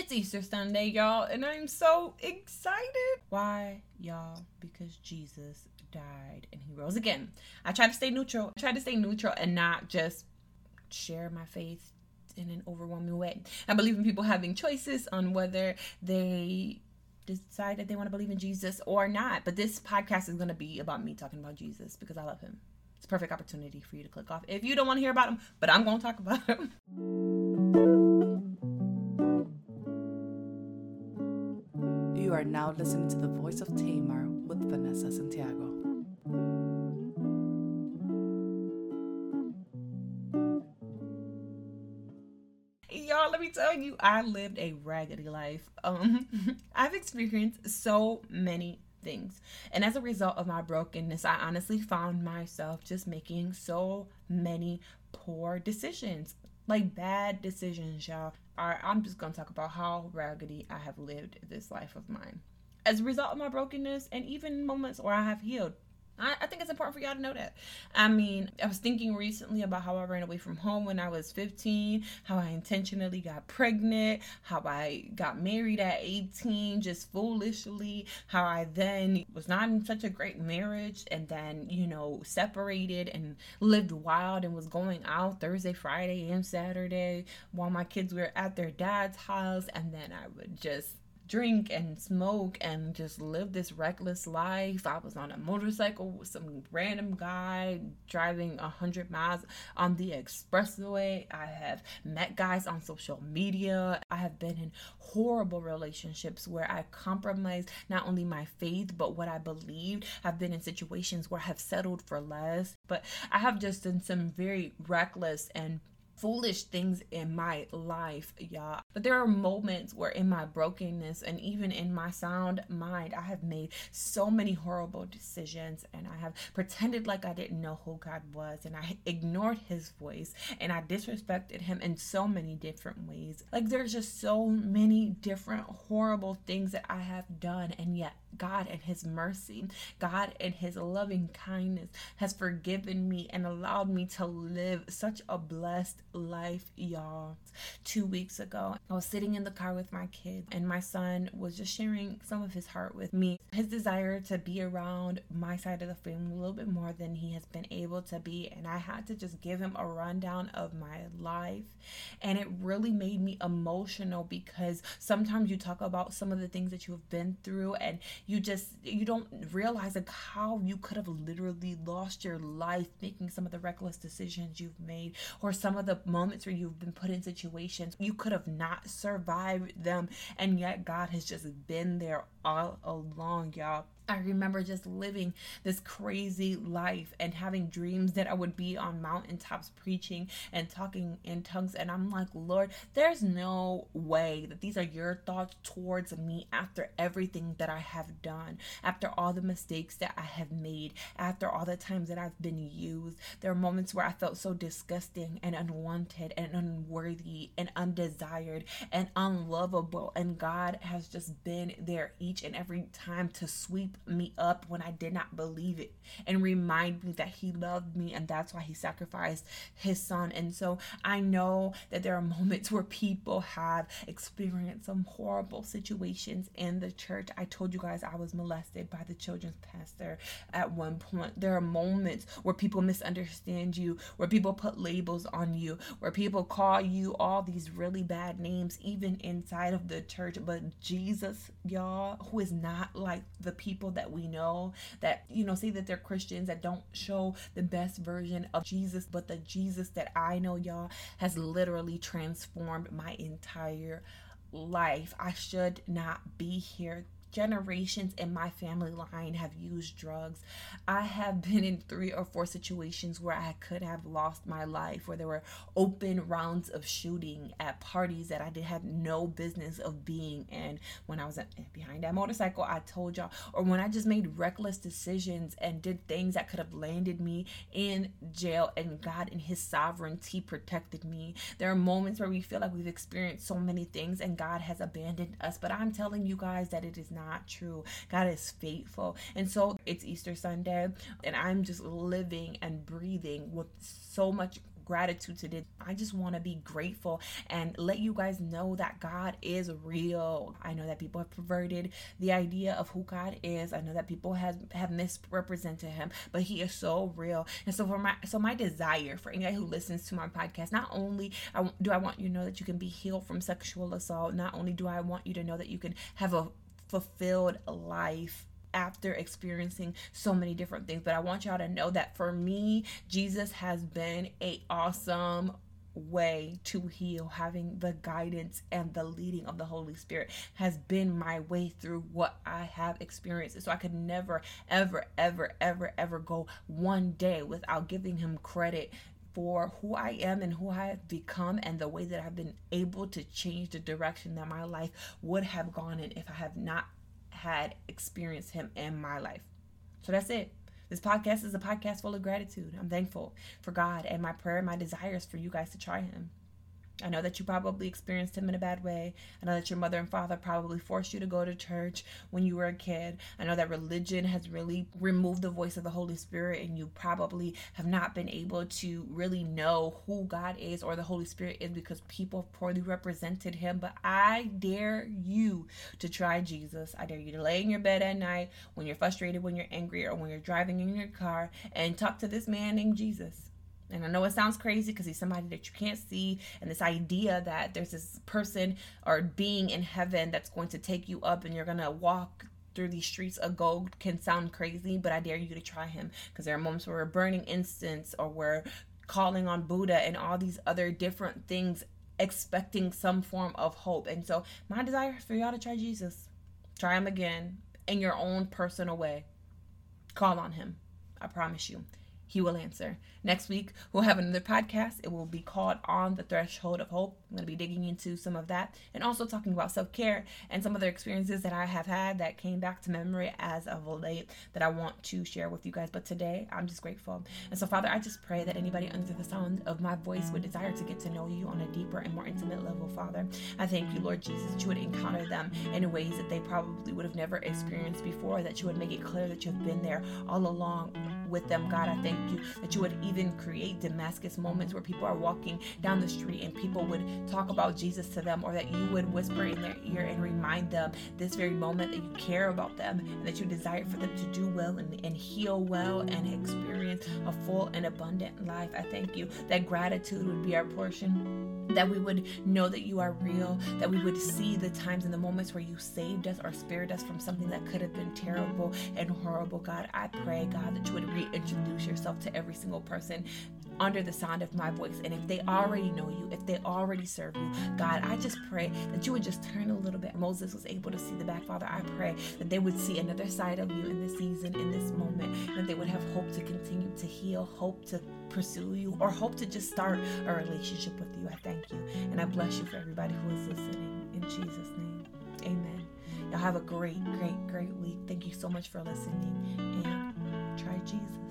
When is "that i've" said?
202.08-202.40, 342.04-342.36